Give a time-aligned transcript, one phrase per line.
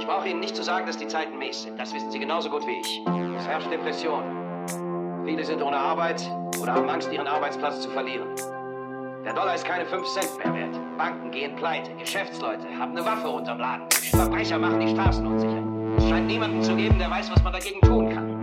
[0.00, 1.78] Ich brauche Ihnen nicht zu sagen, dass die Zeiten mies sind.
[1.78, 3.02] Das wissen Sie genauso gut wie ich.
[3.38, 4.24] Es herrscht Depression.
[5.26, 6.26] Viele sind ohne Arbeit
[6.60, 8.26] oder haben Angst, ihren Arbeitsplatz zu verlieren.
[9.26, 10.80] Der Dollar ist keine 5 Cent mehr wert.
[10.96, 11.90] Banken gehen pleite.
[11.98, 13.82] Geschäftsleute haben eine Waffe unterm Laden.
[13.90, 15.62] Verbrecher machen die Straßen unsicher.
[15.98, 18.40] Es scheint niemanden zu geben, der weiß, was man dagegen tun kann.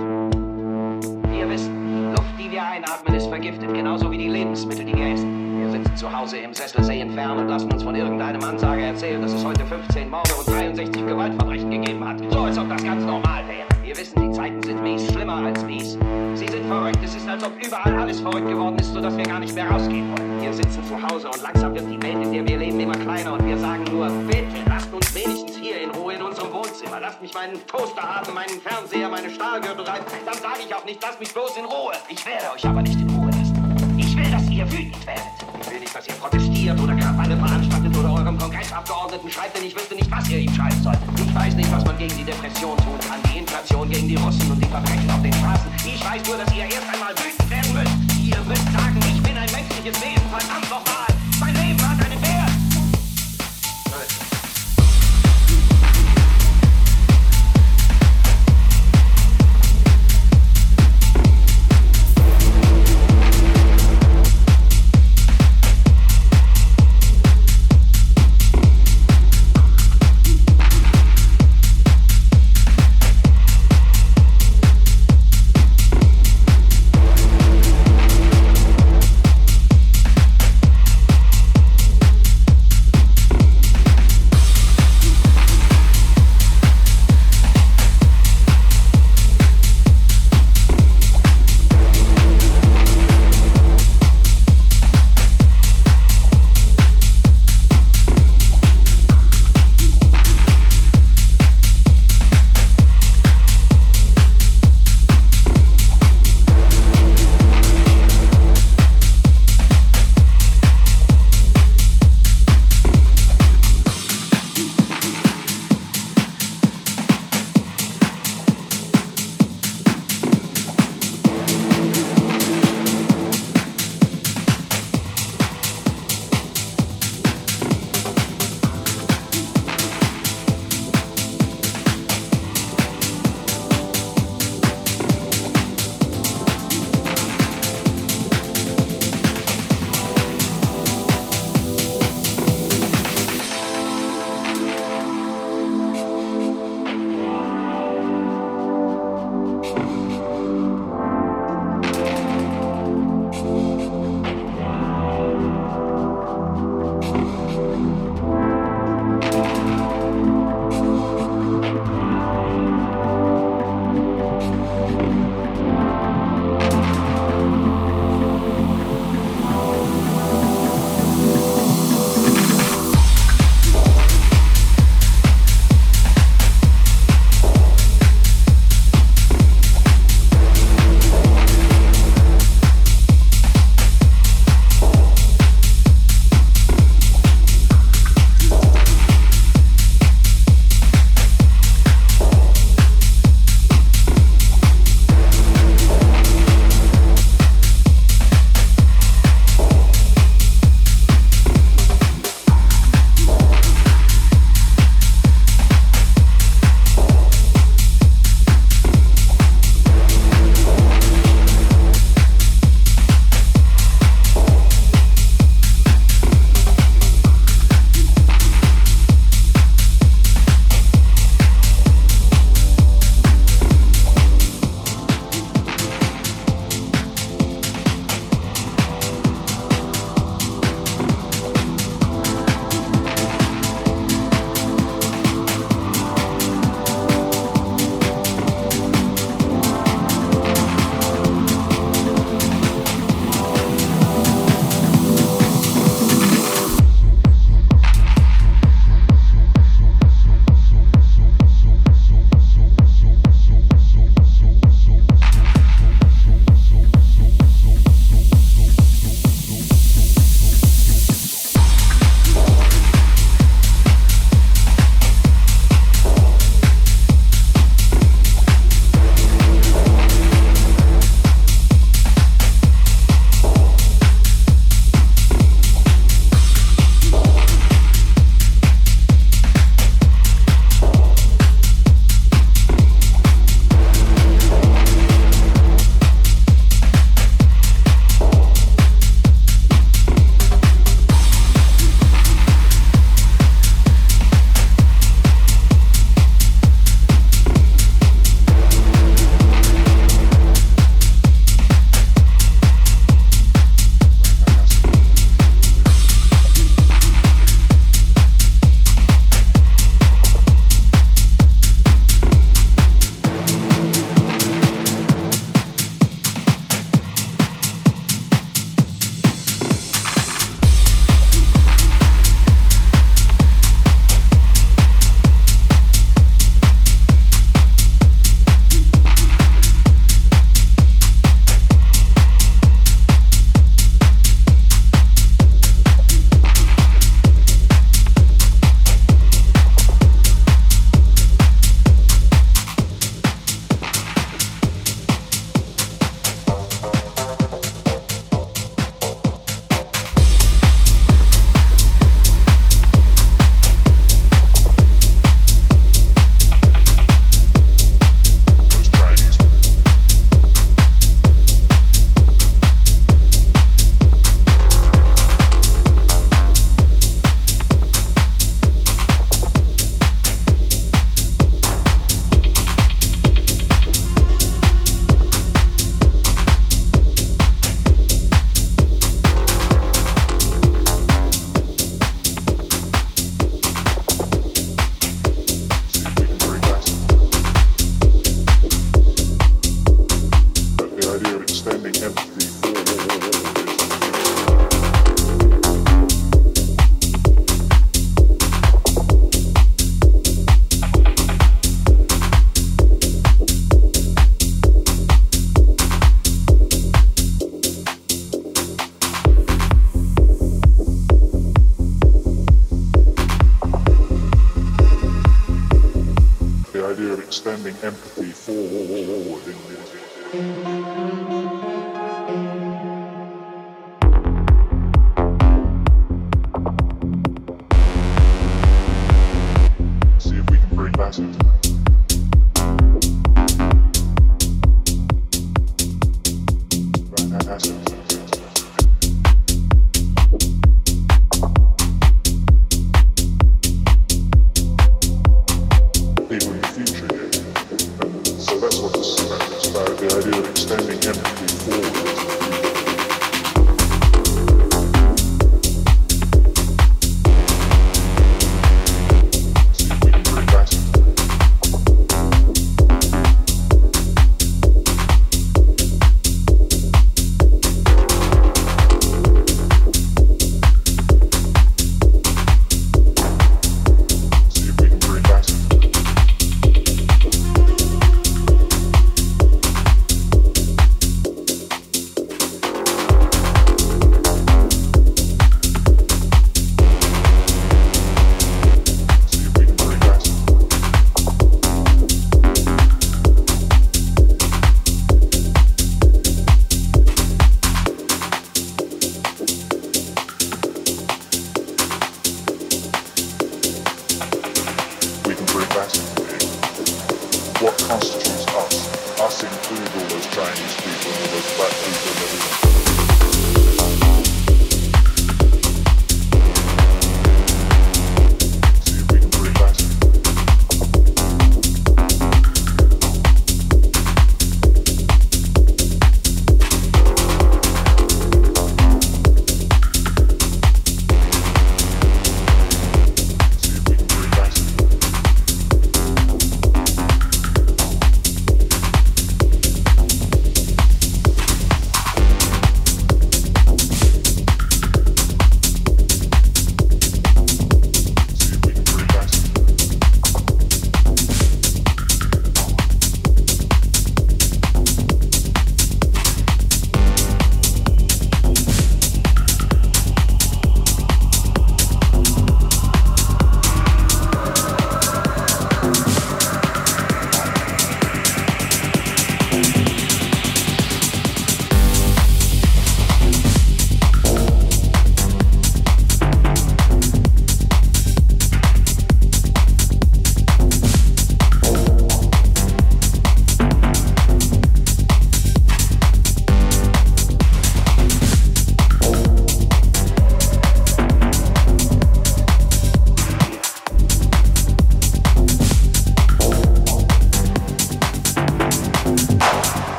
[1.32, 3.74] Wir wissen, die Luft, die wir einatmen, ist vergiftet.
[3.74, 5.47] Genauso wie die Lebensmittel, die wir essen.
[5.78, 9.34] Sitzen zu Hause im Sessel, sehen fern und lassen uns von irgendeinem Ansager erzählen, dass
[9.34, 12.20] es heute 15 Morde und 63 Gewaltverbrechen gegeben hat.
[12.32, 13.68] So, als ob das ganz normal wäre.
[13.84, 15.98] Wir wissen, die Zeiten sind mies, schlimmer als mies.
[16.34, 16.98] Sie sind verrückt.
[17.04, 20.10] Es ist, als ob überall alles verrückt geworden ist, sodass wir gar nicht mehr rausgehen
[20.10, 20.42] wollen.
[20.42, 23.34] Wir sitzen zu Hause und langsam wird die Welt, in der wir leben, immer kleiner
[23.34, 27.00] und wir sagen nur, bitte, lasst uns wenigstens hier in Ruhe in unserem Wohnzimmer.
[27.00, 30.02] Lasst mich meinen Toaster haben, meinen Fernseher, meine Stahlgürtel rein.
[30.26, 31.94] Dann sage ich auch nicht, lasst mich bloß in Ruhe.
[32.10, 33.27] Ich werde euch aber nicht in Ruhe
[34.58, 35.24] ihr wütend werdet.
[35.62, 39.76] Ich will nicht, dass ihr protestiert oder Krawalle veranstaltet oder eurem Kongressabgeordneten schreibt, denn ich
[39.76, 40.98] wüsste nicht, was ihr ihm schreiben sollt.
[41.16, 44.52] Ich weiß nicht, was man gegen die Depression tun kann, die Inflation, gegen die Russen
[44.52, 45.72] und die Verbrechen auf den Straßen.
[45.86, 48.18] Ich weiß nur, dass ihr erst einmal wütend werden müsst.
[48.18, 50.87] Ihr müsst sagen, ich bin ein menschliches Wesen, verdammt nochmal.